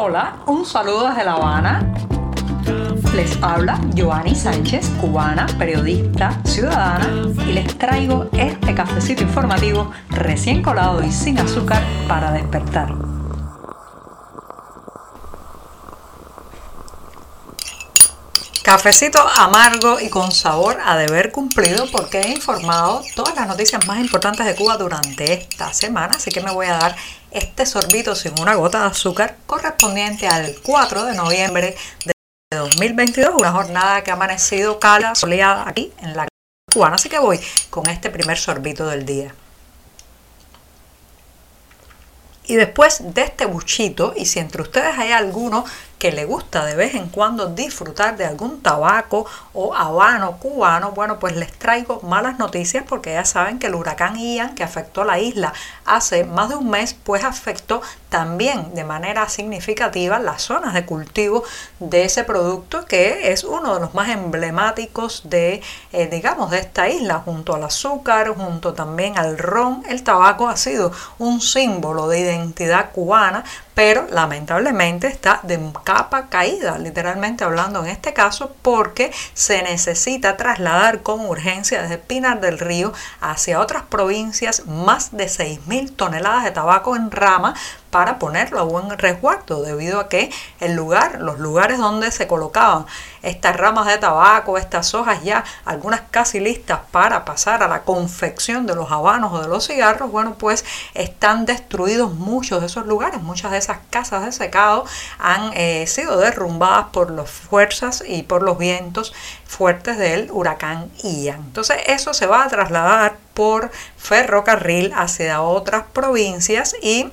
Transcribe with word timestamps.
Hola, 0.00 0.36
un 0.46 0.64
saludo 0.64 1.08
desde 1.08 1.24
La 1.24 1.32
Habana. 1.32 1.92
Les 3.16 3.36
habla 3.42 3.80
Joanny 3.96 4.32
Sánchez, 4.32 4.90
cubana, 5.00 5.48
periodista, 5.58 6.40
ciudadana, 6.44 7.28
y 7.44 7.52
les 7.52 7.76
traigo 7.76 8.28
este 8.32 8.76
cafecito 8.76 9.24
informativo 9.24 9.90
recién 10.10 10.62
colado 10.62 11.02
y 11.02 11.10
sin 11.10 11.40
azúcar 11.40 11.82
para 12.06 12.30
despertar. 12.30 12.94
Cafecito 18.62 19.18
amargo 19.36 19.98
y 19.98 20.10
con 20.10 20.30
sabor 20.30 20.78
a 20.84 20.96
deber 20.96 21.32
cumplido 21.32 21.90
porque 21.90 22.20
he 22.20 22.34
informado 22.34 23.02
todas 23.16 23.34
las 23.34 23.48
noticias 23.48 23.84
más 23.88 23.98
importantes 23.98 24.46
de 24.46 24.54
Cuba 24.54 24.76
durante 24.76 25.32
esta 25.32 25.72
semana, 25.72 26.14
así 26.14 26.30
que 26.30 26.40
me 26.40 26.52
voy 26.52 26.66
a 26.66 26.74
dar 26.74 26.94
este 27.30 27.66
sorbito 27.66 28.14
sin 28.14 28.38
una 28.40 28.54
gota 28.54 28.80
de 28.80 28.86
azúcar 28.86 29.36
correspondiente 29.46 30.28
al 30.28 30.56
4 30.62 31.04
de 31.04 31.14
noviembre 31.14 31.76
de 32.04 32.12
2022, 32.56 33.34
una 33.34 33.52
jornada 33.52 34.02
que 34.02 34.10
ha 34.10 34.14
amanecido 34.14 34.78
cala, 34.78 35.14
soleada 35.14 35.68
aquí 35.68 35.92
en 35.98 36.16
la 36.16 36.28
cubana, 36.72 36.96
así 36.96 37.08
que 37.08 37.18
voy 37.18 37.40
con 37.70 37.88
este 37.88 38.10
primer 38.10 38.38
sorbito 38.38 38.86
del 38.86 39.04
día. 39.04 39.34
Y 42.44 42.56
después 42.56 43.14
de 43.14 43.22
este 43.22 43.44
buchito, 43.44 44.14
y 44.16 44.24
si 44.24 44.38
entre 44.38 44.62
ustedes 44.62 44.96
hay 44.98 45.12
alguno 45.12 45.66
que 45.98 46.12
le 46.12 46.24
gusta 46.24 46.64
de 46.64 46.74
vez 46.74 46.94
en 46.94 47.08
cuando 47.08 47.46
disfrutar 47.48 48.16
de 48.16 48.24
algún 48.24 48.62
tabaco 48.62 49.26
o 49.52 49.74
habano 49.74 50.38
cubano, 50.38 50.92
bueno, 50.92 51.18
pues 51.18 51.36
les 51.36 51.52
traigo 51.52 52.00
malas 52.02 52.38
noticias 52.38 52.84
porque 52.88 53.12
ya 53.12 53.24
saben 53.24 53.58
que 53.58 53.66
el 53.66 53.74
huracán 53.74 54.16
Ian 54.16 54.54
que 54.54 54.64
afectó 54.64 55.04
la 55.04 55.18
isla 55.18 55.52
hace 55.84 56.24
más 56.24 56.48
de 56.48 56.56
un 56.56 56.70
mes, 56.70 56.94
pues 56.94 57.24
afectó 57.24 57.82
también 58.08 58.74
de 58.74 58.84
manera 58.84 59.28
significativa 59.28 60.18
las 60.18 60.42
zonas 60.42 60.74
de 60.74 60.86
cultivo 60.86 61.42
de 61.80 62.04
ese 62.04 62.24
producto 62.24 62.84
que 62.86 63.32
es 63.32 63.44
uno 63.44 63.74
de 63.74 63.80
los 63.80 63.94
más 63.94 64.08
emblemáticos 64.08 65.22
de, 65.24 65.60
eh, 65.92 66.06
digamos, 66.06 66.50
de 66.50 66.58
esta 66.58 66.88
isla, 66.88 67.22
junto 67.24 67.54
al 67.54 67.64
azúcar, 67.64 68.28
junto 68.28 68.74
también 68.74 69.18
al 69.18 69.38
ron. 69.38 69.82
El 69.88 70.02
tabaco 70.02 70.48
ha 70.48 70.56
sido 70.56 70.92
un 71.18 71.40
símbolo 71.40 72.08
de 72.08 72.20
identidad 72.20 72.92
cubana, 72.92 73.44
pero 73.78 74.08
lamentablemente 74.10 75.06
está 75.06 75.38
de 75.44 75.70
capa 75.84 76.28
caída, 76.28 76.78
literalmente 76.78 77.44
hablando 77.44 77.78
en 77.84 77.86
este 77.86 78.12
caso, 78.12 78.52
porque 78.60 79.12
se 79.34 79.62
necesita 79.62 80.36
trasladar 80.36 81.04
con 81.04 81.20
urgencia 81.20 81.80
desde 81.82 81.96
Pinar 81.96 82.40
del 82.40 82.58
Río 82.58 82.92
hacia 83.20 83.60
otras 83.60 83.84
provincias 83.84 84.66
más 84.66 85.16
de 85.16 85.26
6.000 85.26 85.94
toneladas 85.94 86.42
de 86.42 86.50
tabaco 86.50 86.96
en 86.96 87.12
rama 87.12 87.54
para 87.90 88.18
ponerlo 88.18 88.60
a 88.60 88.64
buen 88.64 88.90
resguardo, 88.98 89.62
debido 89.62 90.00
a 90.00 90.08
que 90.08 90.30
el 90.60 90.74
lugar, 90.74 91.20
los 91.20 91.38
lugares 91.38 91.78
donde 91.78 92.10
se 92.10 92.26
colocaban 92.26 92.86
estas 93.22 93.56
ramas 93.56 93.86
de 93.86 93.98
tabaco, 93.98 94.58
estas 94.58 94.94
hojas 94.94 95.22
ya, 95.22 95.44
algunas 95.64 96.02
casi 96.10 96.40
listas 96.40 96.80
para 96.90 97.24
pasar 97.24 97.62
a 97.62 97.68
la 97.68 97.82
confección 97.82 98.66
de 98.66 98.74
los 98.74 98.90
habanos 98.92 99.32
o 99.32 99.40
de 99.40 99.48
los 99.48 99.66
cigarros, 99.66 100.10
bueno, 100.10 100.36
pues 100.38 100.64
están 100.94 101.46
destruidos 101.46 102.12
muchos 102.12 102.60
de 102.60 102.66
esos 102.66 102.86
lugares, 102.86 103.22
muchas 103.22 103.50
de 103.52 103.58
esas 103.58 103.78
casas 103.90 104.24
de 104.24 104.32
secado 104.32 104.84
han 105.18 105.50
eh, 105.54 105.86
sido 105.86 106.18
derrumbadas 106.18 106.86
por 106.92 107.10
las 107.10 107.30
fuerzas 107.30 108.02
y 108.06 108.22
por 108.22 108.42
los 108.42 108.58
vientos 108.58 109.14
fuertes 109.46 109.98
del 109.98 110.30
huracán 110.30 110.90
Ian. 111.02 111.40
Entonces 111.40 111.78
eso 111.86 112.14
se 112.14 112.26
va 112.26 112.44
a 112.44 112.48
trasladar 112.48 113.16
por 113.34 113.70
ferrocarril 113.96 114.92
hacia 114.94 115.42
otras 115.42 115.84
provincias 115.92 116.74
y 116.82 117.10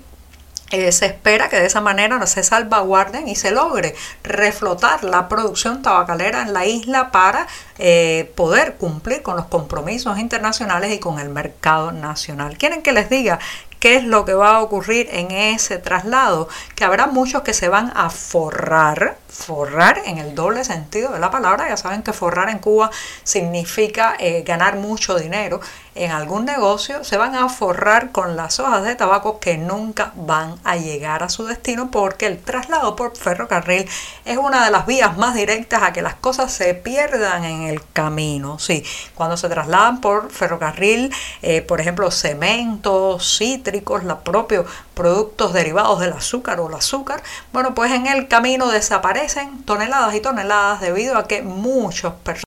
eh, 0.71 0.91
se 0.91 1.05
espera 1.05 1.47
que 1.47 1.59
de 1.59 1.67
esa 1.67 1.79
manera 1.79 2.25
se 2.25 2.43
salvaguarden 2.43 3.27
y 3.27 3.35
se 3.35 3.51
logre 3.51 3.93
reflotar 4.23 5.03
la 5.03 5.29
producción 5.29 5.83
tabacalera 5.83 6.41
en 6.41 6.53
la 6.53 6.65
isla 6.65 7.11
para 7.11 7.47
eh, 7.77 8.31
poder 8.35 8.75
cumplir 8.75 9.21
con 9.21 9.35
los 9.35 9.45
compromisos 9.45 10.17
internacionales 10.17 10.91
y 10.91 10.99
con 10.99 11.19
el 11.19 11.29
mercado 11.29 11.91
nacional. 11.91 12.57
¿Quieren 12.57 12.81
que 12.81 12.93
les 12.93 13.09
diga 13.09 13.39
qué 13.85 13.97
es 13.97 14.03
lo 14.03 14.25
que 14.25 14.33
va 14.33 14.55
a 14.55 14.61
ocurrir 14.63 15.09
en 15.11 15.29
ese 15.29 15.77
traslado? 15.77 16.49
Que 16.73 16.85
habrá 16.85 17.05
muchos 17.05 17.43
que 17.43 17.53
se 17.53 17.69
van 17.69 17.93
a 17.95 18.09
forrar, 18.09 19.19
forrar 19.29 20.01
en 20.05 20.17
el 20.17 20.33
doble 20.33 20.63
sentido 20.63 21.11
de 21.11 21.19
la 21.19 21.29
palabra. 21.29 21.69
Ya 21.69 21.77
saben 21.77 22.01
que 22.01 22.11
forrar 22.11 22.49
en 22.49 22.57
Cuba 22.57 22.89
significa 23.23 24.15
eh, 24.17 24.41
ganar 24.41 24.77
mucho 24.77 25.19
dinero 25.19 25.59
en 25.95 26.11
algún 26.11 26.43
negocio, 26.43 27.05
se 27.05 27.15
van 27.15 27.35
a 27.35 27.47
forrar 27.47 28.11
con 28.11 28.35
las 28.35 28.59
hojas 28.59 28.83
de 28.83 28.95
tabaco 28.95 29.39
que 29.39 29.57
nunca 29.57 30.11
van 30.15 30.55
a 30.65 30.75
llegar 30.75 31.23
a 31.23 31.29
su 31.29 31.45
destino 31.45 31.89
porque 31.89 32.25
el 32.27 32.37
traslado 32.37 32.97
por 32.97 33.15
ferrocarril 33.15 33.87
es 34.25 34.37
una 34.37 34.65
de 34.65 34.71
las 34.71 34.85
vías 34.85 35.17
más 35.17 35.35
directas 35.35 35.83
a 35.83 35.93
que 35.93 36.01
las 36.01 36.15
cosas 36.15 36.51
se 36.51 36.73
pierdan 36.73 37.45
en 37.45 37.63
el 37.63 37.81
camino. 37.93 38.59
Sí, 38.59 38.83
cuando 39.15 39.37
se 39.37 39.47
trasladan 39.47 40.01
por 40.01 40.31
ferrocarril, 40.31 41.13
eh, 41.41 41.61
por 41.61 41.79
ejemplo, 41.79 42.11
cementos, 42.11 43.37
cítricos, 43.37 43.74
los 43.81 44.19
propios 44.19 44.65
productos 44.93 45.53
derivados 45.53 45.99
del 45.99 46.13
azúcar 46.13 46.59
o 46.59 46.69
el 46.69 46.75
azúcar, 46.75 47.21
bueno, 47.51 47.75
pues 47.75 47.91
en 47.91 48.07
el 48.07 48.27
camino 48.27 48.69
desaparecen 48.69 49.63
toneladas 49.63 50.15
y 50.15 50.21
toneladas 50.21 50.81
debido 50.81 51.17
a 51.17 51.27
que 51.27 51.41
muchos 51.41 52.13
personas 52.13 52.44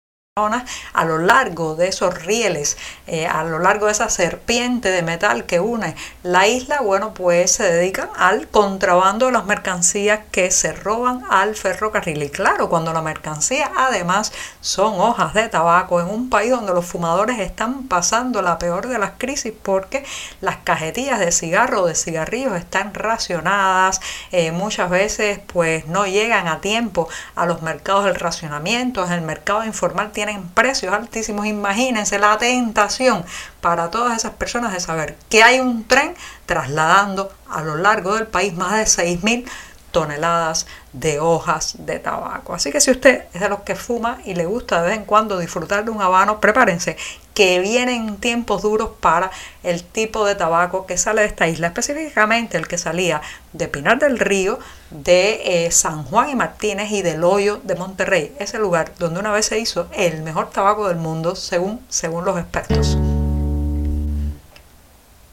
a 0.92 1.04
lo 1.04 1.18
largo 1.18 1.74
de 1.74 1.88
esos 1.88 2.14
rieles, 2.24 2.76
eh, 3.06 3.26
a 3.26 3.44
lo 3.44 3.58
largo 3.58 3.86
de 3.86 3.92
esa 3.92 4.08
serpiente 4.08 4.90
de 4.90 5.02
metal 5.02 5.44
que 5.44 5.60
une 5.60 5.96
la 6.22 6.46
isla, 6.46 6.80
bueno, 6.80 7.14
pues 7.14 7.52
se 7.52 7.64
dedican 7.64 8.08
al 8.16 8.48
contrabando 8.48 9.26
de 9.26 9.32
las 9.32 9.46
mercancías 9.46 10.20
que 10.30 10.50
se 10.50 10.72
roban 10.72 11.24
al 11.30 11.56
ferrocarril. 11.56 12.22
Y 12.22 12.30
claro, 12.30 12.68
cuando 12.68 12.92
la 12.92 13.02
mercancía 13.02 13.70
además 13.76 14.32
son 14.60 15.00
hojas 15.00 15.34
de 15.34 15.48
tabaco 15.48 16.00
en 16.00 16.08
un 16.08 16.30
país 16.30 16.50
donde 16.50 16.72
los 16.72 16.86
fumadores 16.86 17.38
están 17.40 17.88
pasando 17.88 18.42
la 18.42 18.58
peor 18.58 18.88
de 18.88 18.98
las 18.98 19.12
crisis 19.18 19.52
porque 19.62 20.04
las 20.40 20.58
cajetillas 20.58 21.18
de 21.18 21.32
cigarro 21.32 21.82
o 21.82 21.86
de 21.86 21.94
cigarrillos 21.94 22.56
están 22.56 22.94
racionadas, 22.94 24.00
eh, 24.30 24.52
muchas 24.52 24.90
veces 24.90 25.40
pues 25.46 25.86
no 25.86 26.06
llegan 26.06 26.46
a 26.48 26.60
tiempo 26.60 27.08
a 27.34 27.46
los 27.46 27.62
mercados 27.62 28.04
del 28.04 28.14
racionamiento, 28.14 29.08
el 29.10 29.22
mercado 29.22 29.64
informal 29.64 30.12
tiene 30.12 30.27
en 30.28 30.48
precios 30.48 30.92
altísimos. 30.92 31.46
Imagínense 31.46 32.18
la 32.18 32.38
tentación 32.38 33.24
para 33.60 33.90
todas 33.90 34.16
esas 34.16 34.32
personas 34.32 34.72
de 34.72 34.80
saber 34.80 35.16
que 35.28 35.42
hay 35.42 35.60
un 35.60 35.86
tren 35.86 36.14
trasladando 36.46 37.32
a 37.48 37.62
lo 37.62 37.76
largo 37.76 38.14
del 38.14 38.26
país 38.26 38.54
más 38.54 38.72
de 38.72 38.84
6.000 38.84 39.48
toneladas 39.90 40.66
de 40.92 41.18
hojas 41.18 41.76
de 41.78 41.98
tabaco. 41.98 42.54
Así 42.54 42.70
que 42.70 42.80
si 42.80 42.90
usted 42.90 43.24
es 43.32 43.40
de 43.40 43.48
los 43.48 43.60
que 43.60 43.74
fuma 43.74 44.18
y 44.24 44.34
le 44.34 44.46
gusta 44.46 44.82
de 44.82 44.88
vez 44.88 44.98
en 44.98 45.04
cuando 45.04 45.38
disfrutar 45.38 45.84
de 45.84 45.90
un 45.90 46.02
habano, 46.02 46.40
prepárense 46.40 46.96
que 47.38 47.60
vienen 47.60 48.16
tiempos 48.16 48.62
duros 48.62 48.90
para 48.98 49.30
el 49.62 49.84
tipo 49.84 50.24
de 50.24 50.34
tabaco 50.34 50.86
que 50.86 50.98
sale 50.98 51.20
de 51.20 51.28
esta 51.28 51.46
isla, 51.46 51.68
específicamente 51.68 52.56
el 52.56 52.66
que 52.66 52.78
salía 52.78 53.22
de 53.52 53.68
Pinar 53.68 54.00
del 54.00 54.18
Río, 54.18 54.58
de 54.90 55.66
eh, 55.66 55.70
San 55.70 56.02
Juan 56.02 56.30
y 56.30 56.34
Martínez 56.34 56.90
y 56.90 57.02
del 57.02 57.22
Hoyo 57.22 57.60
de 57.62 57.76
Monterrey, 57.76 58.34
ese 58.40 58.58
lugar 58.58 58.92
donde 58.98 59.20
una 59.20 59.30
vez 59.30 59.46
se 59.46 59.60
hizo 59.60 59.86
el 59.92 60.24
mejor 60.24 60.50
tabaco 60.50 60.88
del 60.88 60.96
mundo 60.96 61.36
según, 61.36 61.80
según 61.88 62.24
los 62.24 62.36
expertos. 62.40 62.98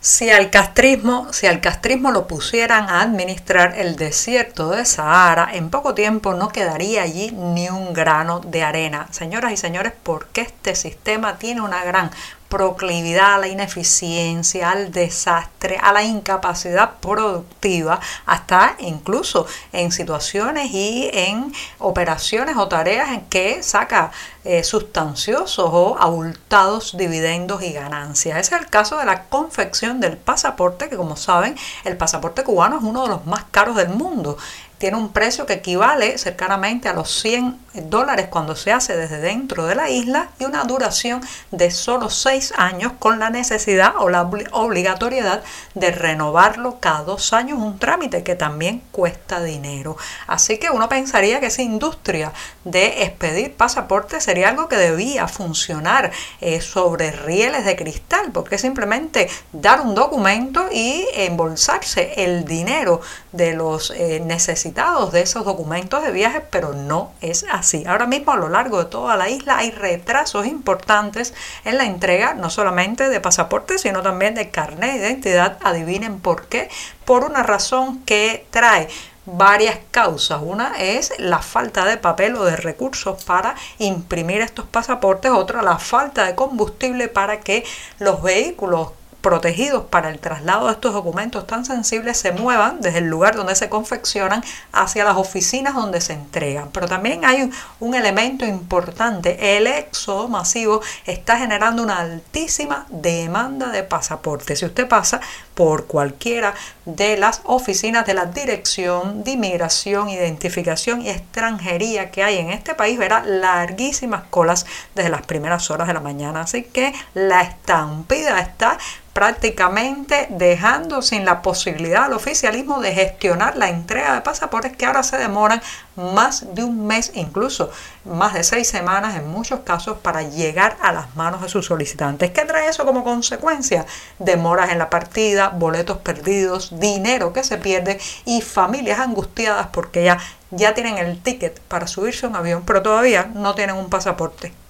Si 0.06 0.30
al 0.30 0.52
castrismo, 0.52 1.34
si 1.34 1.48
al 1.48 1.62
castrismo 1.62 2.12
lo 2.12 2.28
pusieran 2.28 2.90
a 2.90 3.02
administrar 3.02 3.74
el 3.76 3.96
desierto 3.96 4.70
de 4.70 4.86
Sahara, 4.86 5.50
en 5.52 5.72
poco 5.72 5.96
tiempo 5.96 6.36
no 6.36 6.50
quedaría 6.50 7.02
allí 7.02 7.32
ni 7.32 7.70
un 7.70 7.92
grano 7.92 8.40
de 8.40 8.62
arena. 8.62 9.08
Señoras 9.10 9.54
y 9.54 9.58
señores, 9.58 9.94
porque 10.04 10.42
este 10.42 10.76
sistema 10.76 11.40
tiene 11.40 11.62
una 11.62 11.84
gran 11.84 12.12
proclividad 12.50 13.36
a 13.36 13.38
la 13.40 13.48
ineficiencia, 13.48 14.72
al 14.72 14.92
desastre, 14.92 15.78
a 15.82 15.92
la 15.92 16.04
incapacidad 16.04 16.96
productiva, 17.02 18.00
hasta 18.26 18.76
incluso 18.80 19.48
en 19.74 19.92
situaciones 19.92 20.72
y 20.72 21.10
en 21.14 21.54
operaciones 21.80 22.56
o 22.58 22.68
tareas 22.68 23.10
en 23.10 23.22
que 23.26 23.64
saca 23.64 24.12
eh, 24.44 24.64
sustanciosos 24.64 25.70
o 25.74 25.98
abultados 26.00 26.96
dividendos 26.98 27.64
y 27.64 27.74
ganancias. 27.74 28.38
Ese 28.40 28.56
es 28.56 28.62
el 28.62 28.70
caso 28.70 28.98
de 28.98 29.06
la 29.06 29.24
confección 29.24 30.00
del 30.00 30.18
pasaporte, 30.18 30.88
que 30.90 30.98
como 30.98 31.18
saben, 31.18 31.58
el 31.84 31.98
pasaporte 31.98 32.44
cubano 32.44 32.78
es 32.78 32.84
uno 32.84 33.04
de 33.04 33.10
los 33.10 33.26
más 33.26 33.46
caros 33.52 33.76
del 33.76 33.90
mundo 33.90 34.38
tiene 34.78 34.98
un 34.98 35.10
precio 35.10 35.46
que 35.46 35.54
equivale 35.54 36.18
cercanamente 36.18 36.90
a 36.90 36.94
los 36.94 37.10
100 37.22 37.65
dólares 37.84 38.28
cuando 38.30 38.56
se 38.56 38.72
hace 38.72 38.96
desde 38.96 39.20
dentro 39.20 39.66
de 39.66 39.76
la 39.76 39.90
isla 39.90 40.30
y 40.40 40.46
una 40.46 40.64
duración 40.64 41.22
de 41.52 41.72
solo 41.72 42.10
6 42.10 42.54
años 42.58 42.94
con 43.00 43.20
la 43.20 43.30
necesidad 43.30 43.94
o 43.98 44.10
la 44.10 44.22
obligatoriedad 44.22 45.44
de 45.74 45.92
renovarlo 45.92 46.80
cada 46.80 47.04
dos 47.04 47.34
años, 47.34 47.60
un 47.60 47.80
trámite 47.80 48.24
que 48.24 48.36
también 48.36 48.82
cuesta 48.92 49.42
dinero. 49.42 49.98
Así 50.28 50.58
que 50.58 50.70
uno 50.70 50.90
pensaría 50.90 51.40
que 51.40 51.48
esa 51.48 51.62
industria 51.62 52.32
de 52.64 53.04
expedir 53.04 53.54
pasaportes 53.54 54.24
sería 54.24 54.50
algo 54.50 54.68
que 54.68 54.78
debía 54.78 55.28
funcionar 55.28 56.12
eh, 56.42 56.62
sobre 56.62 57.12
rieles 57.12 57.66
de 57.66 57.76
cristal, 57.76 58.32
porque 58.34 58.58
simplemente 58.58 59.30
dar 59.52 59.82
un 59.82 59.96
documento 59.96 60.68
y 60.72 61.06
embolsarse 61.14 62.14
el 62.24 62.46
dinero 62.46 63.02
de 63.32 63.54
los 63.54 63.92
eh, 63.92 64.22
necesitados 64.24 65.12
de 65.12 65.22
esos 65.22 65.46
documentos 65.46 66.04
de 66.04 66.12
viaje, 66.12 66.42
pero 66.50 66.74
no 66.74 67.12
es 67.22 67.46
así. 67.52 67.65
Ahora 67.88 68.06
mismo 68.06 68.32
a 68.32 68.38
lo 68.38 68.50
largo 68.50 68.84
de 68.84 68.90
toda 68.90 69.16
la 69.18 69.30
isla 69.30 69.58
hay 69.58 69.72
retrasos 69.72 70.46
importantes 70.46 71.34
en 71.64 71.78
la 71.78 71.86
entrega 71.86 72.34
no 72.34 72.50
solamente 72.50 73.10
de 73.10 73.20
pasaportes, 73.20 73.82
sino 73.82 74.02
también 74.02 74.36
de 74.36 74.50
carnet 74.50 74.94
de 74.94 75.08
identidad. 75.08 75.58
Adivinen 75.64 76.20
por 76.20 76.48
qué. 76.48 76.70
Por 77.06 77.24
una 77.24 77.44
razón 77.44 78.04
que 78.06 78.46
trae 78.52 78.88
varias 79.26 79.80
causas. 79.92 80.40
Una 80.44 80.74
es 80.78 81.14
la 81.18 81.40
falta 81.40 81.86
de 81.86 81.98
papel 81.98 82.36
o 82.36 82.46
de 82.46 82.56
recursos 82.56 83.24
para 83.24 83.56
imprimir 83.80 84.42
estos 84.42 84.66
pasaportes. 84.66 85.32
Otra, 85.32 85.62
la 85.62 85.80
falta 85.80 86.26
de 86.26 86.36
combustible 86.36 87.08
para 87.08 87.40
que 87.40 87.64
los 88.00 88.22
vehículos 88.22 88.90
protegidos 89.26 89.86
para 89.86 90.10
el 90.10 90.20
traslado 90.20 90.68
de 90.68 90.74
estos 90.74 90.94
documentos 90.94 91.48
tan 91.48 91.66
sensibles 91.66 92.16
se 92.16 92.32
muevan 92.32 92.80
desde 92.80 93.00
el 93.00 93.06
lugar 93.06 93.36
donde 93.36 93.56
se 93.56 93.70
confeccionan 93.70 94.44
hacia 94.72 95.04
las 95.04 95.18
oficinas 95.18 95.74
donde 95.74 96.00
se 96.00 96.14
entregan. 96.14 96.70
Pero 96.72 96.88
también 96.88 97.26
hay 97.26 97.52
un, 97.80 97.96
elemento 97.96 98.46
importante, 98.46 99.58
el 99.58 99.66
éxodo 99.66 100.28
masivo 100.28 100.82
está 101.08 101.40
generando 101.40 101.82
una 101.82 102.02
altísima 102.02 102.86
demanda 102.90 103.70
de 103.70 103.82
pasaportes. 103.82 104.60
Si 104.60 104.66
usted 104.66 104.88
pasa 104.88 105.22
por 105.56 105.88
cualquiera 105.88 106.54
de 106.86 107.18
las 107.18 107.42
oficinas 107.46 108.06
de 108.06 108.14
la 108.14 108.28
Dirección 108.28 109.24
de 109.24 109.32
Inmigración, 109.32 110.10
Identificación 110.10 111.02
y 111.02 111.10
Extranjería 111.10 112.12
que 112.12 112.22
hay 112.22 112.38
en 112.38 112.52
este 112.52 112.76
país, 112.76 113.00
verá 113.00 113.24
larguísimas 113.26 114.26
colas 114.30 114.68
desde 114.94 115.10
las 115.10 115.26
primeras 115.26 115.72
horas 115.72 115.88
de 115.88 115.96
la 115.96 116.00
mañana. 116.00 116.42
Así 116.42 116.62
que 116.62 116.94
la 117.16 117.42
estampida 117.42 118.40
está 118.40 118.78
prácticamente 119.16 120.28
dejando 120.30 121.02
sin 121.02 121.24
la 121.24 121.42
posibilidad 121.42 122.04
al 122.04 122.12
oficialismo 122.12 122.82
de 122.82 122.94
gestionar 122.94 123.56
la 123.56 123.70
entrega 123.70 124.14
de 124.14 124.20
pasaportes 124.20 124.76
que 124.76 124.86
ahora 124.86 125.04
se 125.04 125.18
demoran 125.18 125.62
más 125.96 126.54
de 126.54 126.66
un 126.66 126.86
mes, 126.86 127.14
incluso 127.16 127.72
más 128.04 128.34
de 128.34 128.44
seis 128.44 128.68
semanas 128.68 129.16
en 129.16 129.30
muchos 129.30 129.62
casos 129.62 130.00
para 130.00 130.24
llegar 130.24 130.76
a 130.82 130.92
las 130.92 131.16
manos 131.16 131.42
de 131.42 131.48
sus 131.48 131.66
solicitantes. 131.66 132.32
¿Qué 132.32 132.42
trae 132.42 132.68
eso 132.68 132.86
como 132.86 133.06
consecuencia? 133.06 133.86
Demoras 134.20 134.74
en 134.74 134.80
la 134.80 134.90
partida, 134.90 135.48
boletos 135.48 136.00
perdidos, 136.00 136.78
dinero 136.78 137.32
que 137.32 137.46
se 137.46 137.58
pierde 137.58 138.02
y 138.26 138.42
familias 138.42 139.00
angustiadas 139.00 139.68
porque 139.68 140.04
ya, 140.04 140.20
ya 140.52 140.74
tienen 140.74 140.98
el 140.98 141.24
ticket 141.24 141.62
para 141.62 141.88
subirse 141.88 142.26
a 142.26 142.30
un 142.30 142.36
avión, 142.36 142.64
pero 142.66 142.82
todavía 142.82 143.32
no 143.34 143.56
tienen 143.56 143.78
un 143.78 143.90
pasaporte. 143.90 144.65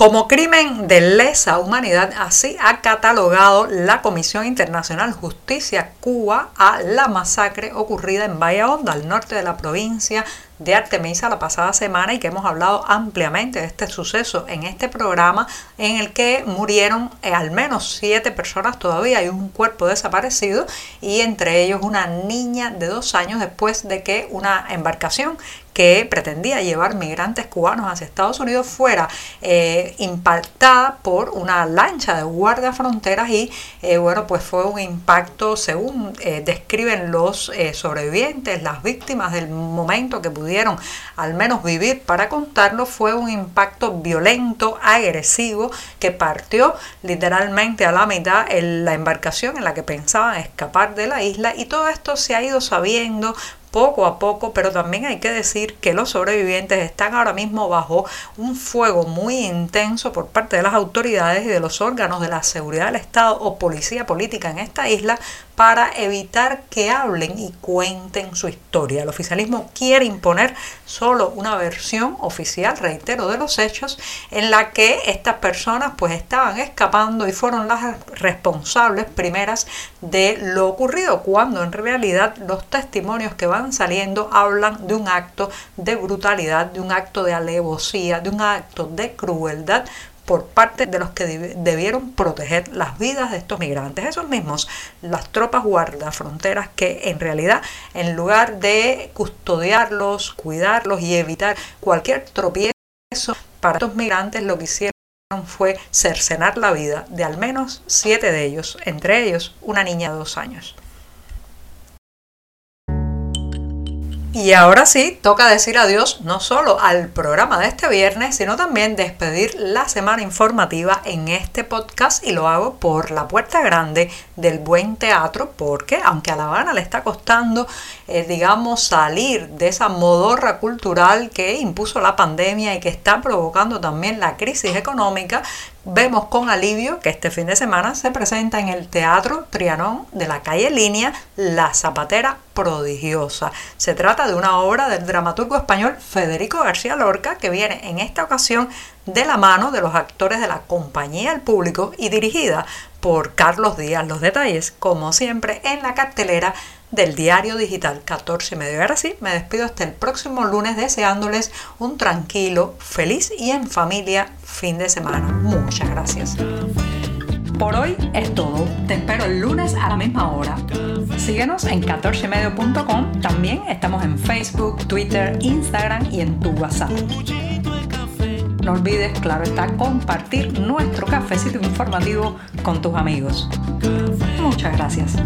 Como 0.00 0.28
crimen 0.28 0.88
de 0.88 1.02
lesa 1.02 1.58
humanidad, 1.58 2.14
así 2.18 2.56
ha 2.58 2.80
catalogado 2.80 3.66
la 3.66 4.00
Comisión 4.00 4.46
Internacional 4.46 5.12
Justicia 5.12 5.92
Cuba 6.00 6.52
a 6.56 6.80
la 6.80 7.06
masacre 7.08 7.74
ocurrida 7.74 8.24
en 8.24 8.38
Bahía 8.38 8.70
Honda, 8.70 8.94
al 8.94 9.06
norte 9.06 9.34
de 9.34 9.42
la 9.42 9.58
provincia 9.58 10.24
de 10.60 10.74
Artemisa 10.74 11.28
la 11.28 11.38
pasada 11.38 11.72
semana 11.72 12.14
y 12.14 12.18
que 12.18 12.28
hemos 12.28 12.44
hablado 12.44 12.84
ampliamente 12.86 13.60
de 13.60 13.66
este 13.66 13.86
suceso 13.88 14.44
en 14.46 14.62
este 14.62 14.88
programa 14.88 15.46
en 15.78 15.96
el 15.96 16.12
que 16.12 16.44
murieron 16.46 17.10
eh, 17.22 17.32
al 17.32 17.50
menos 17.50 17.96
siete 17.98 18.30
personas 18.30 18.78
todavía 18.78 19.18
hay 19.18 19.28
un 19.28 19.48
cuerpo 19.48 19.86
desaparecido 19.86 20.66
y 21.00 21.22
entre 21.22 21.64
ellos 21.64 21.80
una 21.82 22.06
niña 22.06 22.70
de 22.70 22.86
dos 22.88 23.14
años 23.14 23.40
después 23.40 23.88
de 23.88 24.02
que 24.02 24.28
una 24.30 24.66
embarcación 24.68 25.38
que 25.72 26.06
pretendía 26.10 26.62
llevar 26.62 26.94
migrantes 26.94 27.46
cubanos 27.46 27.90
hacia 27.90 28.06
Estados 28.06 28.40
Unidos 28.40 28.66
fuera 28.66 29.08
eh, 29.42 29.94
impactada 29.98 30.98
por 31.02 31.30
una 31.30 31.66
lancha 31.66 32.16
de 32.16 32.22
guardia 32.22 32.72
fronteras 32.72 33.30
y 33.30 33.50
eh, 33.82 33.98
bueno 33.98 34.26
pues 34.26 34.42
fue 34.42 34.64
un 34.64 34.78
impacto 34.78 35.56
según 35.56 36.12
describen 36.44 37.10
los 37.10 37.50
sobrevivientes 37.72 38.62
las 38.62 38.82
víctimas 38.82 39.32
del 39.32 39.48
momento 39.48 40.20
que 40.20 40.30
pudieron 40.30 40.78
al 41.16 41.34
menos 41.34 41.62
vivir 41.62 42.02
para 42.02 42.28
contarlo, 42.28 42.86
fue 42.86 43.14
un 43.14 43.28
impacto 43.28 43.98
violento, 43.98 44.78
agresivo, 44.82 45.70
que 45.98 46.10
partió 46.10 46.74
literalmente 47.02 47.84
a 47.84 47.92
la 47.92 48.06
mitad 48.06 48.46
en 48.50 48.84
la 48.84 48.94
embarcación 48.94 49.56
en 49.56 49.64
la 49.64 49.74
que 49.74 49.82
pensaban 49.82 50.36
escapar 50.36 50.94
de 50.94 51.06
la 51.06 51.22
isla 51.22 51.54
y 51.56 51.66
todo 51.66 51.88
esto 51.88 52.16
se 52.16 52.34
ha 52.34 52.42
ido 52.42 52.60
sabiendo 52.60 53.34
poco 53.70 54.06
a 54.06 54.18
poco, 54.18 54.52
pero 54.52 54.72
también 54.72 55.06
hay 55.06 55.20
que 55.20 55.30
decir 55.30 55.74
que 55.74 55.94
los 55.94 56.10
sobrevivientes 56.10 56.78
están 56.78 57.14
ahora 57.14 57.32
mismo 57.32 57.68
bajo 57.68 58.04
un 58.36 58.56
fuego 58.56 59.04
muy 59.04 59.46
intenso 59.46 60.12
por 60.12 60.26
parte 60.26 60.56
de 60.56 60.62
las 60.62 60.74
autoridades 60.74 61.44
y 61.44 61.48
de 61.48 61.60
los 61.60 61.80
órganos 61.80 62.20
de 62.20 62.28
la 62.28 62.42
seguridad 62.42 62.86
del 62.86 62.96
Estado 62.96 63.38
o 63.40 63.58
policía 63.58 64.06
política 64.06 64.50
en 64.50 64.58
esta 64.58 64.88
isla 64.88 65.18
para 65.60 65.90
evitar 65.94 66.62
que 66.70 66.88
hablen 66.88 67.38
y 67.38 67.52
cuenten 67.60 68.34
su 68.34 68.48
historia. 68.48 69.02
El 69.02 69.10
oficialismo 69.10 69.70
quiere 69.74 70.06
imponer 70.06 70.54
solo 70.86 71.34
una 71.36 71.54
versión 71.56 72.16
oficial, 72.20 72.78
reitero, 72.78 73.28
de 73.28 73.36
los 73.36 73.58
hechos 73.58 73.98
en 74.30 74.50
la 74.50 74.70
que 74.70 75.00
estas 75.04 75.34
personas 75.34 75.92
pues 75.98 76.14
estaban 76.14 76.58
escapando 76.58 77.28
y 77.28 77.32
fueron 77.32 77.68
las 77.68 77.94
responsables 78.18 79.04
primeras 79.04 79.66
de 80.00 80.38
lo 80.40 80.66
ocurrido, 80.66 81.20
cuando 81.24 81.62
en 81.62 81.72
realidad 81.72 82.38
los 82.38 82.64
testimonios 82.64 83.34
que 83.34 83.46
van 83.46 83.74
saliendo 83.74 84.30
hablan 84.32 84.86
de 84.86 84.94
un 84.94 85.08
acto 85.08 85.50
de 85.76 85.94
brutalidad, 85.94 86.72
de 86.72 86.80
un 86.80 86.90
acto 86.90 87.22
de 87.22 87.34
alevosía, 87.34 88.20
de 88.20 88.30
un 88.30 88.40
acto 88.40 88.86
de 88.86 89.12
crueldad 89.12 89.84
por 90.30 90.46
parte 90.46 90.86
de 90.86 91.00
los 91.00 91.10
que 91.10 91.26
debieron 91.26 92.12
proteger 92.12 92.68
las 92.68 93.00
vidas 93.00 93.32
de 93.32 93.38
estos 93.38 93.58
migrantes. 93.58 94.04
Esos 94.04 94.28
mismos, 94.28 94.68
las 95.02 95.28
tropas 95.32 95.64
guardafronteras 95.64 96.68
que 96.76 97.00
en 97.10 97.18
realidad 97.18 97.62
en 97.94 98.14
lugar 98.14 98.60
de 98.60 99.10
custodiarlos, 99.12 100.32
cuidarlos 100.34 101.00
y 101.00 101.16
evitar 101.16 101.56
cualquier 101.80 102.24
tropiezo 102.26 102.72
para 103.60 103.78
estos 103.78 103.96
migrantes, 103.96 104.44
lo 104.44 104.56
que 104.56 104.66
hicieron 104.66 104.92
fue 105.46 105.76
cercenar 105.90 106.58
la 106.58 106.70
vida 106.70 107.06
de 107.08 107.24
al 107.24 107.36
menos 107.36 107.82
siete 107.88 108.30
de 108.30 108.44
ellos, 108.44 108.78
entre 108.84 109.24
ellos 109.24 109.56
una 109.62 109.82
niña 109.82 110.12
de 110.12 110.18
dos 110.18 110.38
años. 110.38 110.76
Y 114.32 114.52
ahora 114.52 114.86
sí, 114.86 115.18
toca 115.20 115.48
decir 115.48 115.76
adiós 115.76 116.20
no 116.20 116.38
solo 116.38 116.78
al 116.78 117.08
programa 117.08 117.58
de 117.58 117.66
este 117.66 117.88
viernes, 117.88 118.36
sino 118.36 118.56
también 118.56 118.94
despedir 118.94 119.56
la 119.58 119.88
semana 119.88 120.22
informativa 120.22 121.02
en 121.04 121.26
este 121.26 121.64
podcast 121.64 122.24
y 122.24 122.30
lo 122.30 122.46
hago 122.46 122.76
por 122.76 123.10
la 123.10 123.26
puerta 123.26 123.60
grande 123.60 124.08
del 124.36 124.60
buen 124.60 124.94
teatro, 124.94 125.50
porque 125.56 125.98
aunque 126.04 126.30
a 126.30 126.36
La 126.36 126.44
Habana 126.44 126.72
le 126.72 126.80
está 126.80 127.02
costando, 127.02 127.66
eh, 128.06 128.24
digamos, 128.28 128.84
salir 128.84 129.48
de 129.48 129.66
esa 129.66 129.88
modorra 129.88 130.60
cultural 130.60 131.30
que 131.30 131.56
impuso 131.56 132.00
la 132.00 132.14
pandemia 132.14 132.76
y 132.76 132.80
que 132.80 132.88
está 132.88 133.20
provocando 133.22 133.80
también 133.80 134.20
la 134.20 134.36
crisis 134.36 134.76
económica, 134.76 135.42
vemos 135.84 136.26
con 136.26 136.50
alivio 136.50 137.00
que 137.00 137.08
este 137.08 137.30
fin 137.30 137.46
de 137.46 137.56
semana 137.56 137.94
se 137.94 138.10
presenta 138.10 138.60
en 138.60 138.68
el 138.68 138.88
Teatro 138.88 139.46
Trianón 139.50 140.06
de 140.12 140.28
la 140.28 140.42
calle 140.42 140.70
Línea 140.70 141.12
La 141.36 141.72
Zapatera 141.72 142.38
Prodigiosa. 142.54 143.50
Se 143.76 143.94
trata 143.94 144.26
de 144.26 144.34
una 144.34 144.58
obra 144.58 144.88
del 144.88 145.06
dramaturgo 145.06 145.56
español 145.56 145.96
Federico 145.96 146.62
García 146.62 146.96
Lorca 146.96 147.36
que 147.38 147.50
viene 147.50 147.88
en 147.88 147.98
esta 147.98 148.24
ocasión 148.24 148.68
de 149.06 149.24
la 149.24 149.38
mano 149.38 149.70
de 149.70 149.80
los 149.80 149.94
actores 149.94 150.40
de 150.40 150.48
la 150.48 150.60
Compañía 150.60 151.32
del 151.32 151.40
Público 151.40 151.92
y 151.96 152.10
dirigida 152.10 152.66
por 153.00 153.34
Carlos 153.34 153.78
Díaz. 153.78 154.06
Los 154.06 154.20
detalles, 154.20 154.72
como 154.78 155.12
siempre, 155.12 155.62
en 155.64 155.82
la 155.82 155.94
cartelera 155.94 156.54
del 156.90 157.14
diario 157.14 157.56
digital 157.56 158.02
14 158.04 158.54
y 158.54 158.58
medio. 158.58 158.80
Ahora 158.80 158.96
sí, 158.96 159.14
me 159.20 159.30
despido 159.30 159.64
hasta 159.64 159.84
el 159.84 159.92
próximo 159.92 160.44
lunes 160.44 160.76
deseándoles 160.76 161.52
un 161.78 161.98
tranquilo, 161.98 162.74
feliz 162.78 163.32
y 163.36 163.50
en 163.50 163.68
familia 163.68 164.28
fin 164.44 164.78
de 164.78 164.88
semana. 164.88 165.28
Muchas 165.28 165.88
gracias. 165.90 166.36
Por 167.58 167.76
hoy 167.76 167.94
es 168.14 168.34
todo. 168.34 168.66
Te 168.88 168.94
espero 168.94 169.24
el 169.26 169.40
lunes 169.40 169.74
a 169.74 169.90
la 169.90 169.96
misma 169.96 170.32
hora. 170.32 170.56
Síguenos 171.18 171.64
en 171.64 171.82
14medio.com. 171.82 173.20
También 173.20 173.62
estamos 173.68 174.02
en 174.02 174.18
Facebook, 174.18 174.86
Twitter, 174.88 175.38
Instagram 175.40 176.08
y 176.10 176.22
en 176.22 176.40
tu 176.40 176.50
WhatsApp. 176.52 176.90
No 178.62 178.72
olvides, 178.72 179.18
claro 179.20 179.44
está, 179.44 179.68
compartir 179.76 180.58
nuestro 180.58 181.06
cafecito 181.06 181.58
informativo 181.58 182.38
con 182.62 182.80
tus 182.80 182.94
amigos. 182.94 183.48
Muchas 184.40 184.76
gracias. 184.76 185.16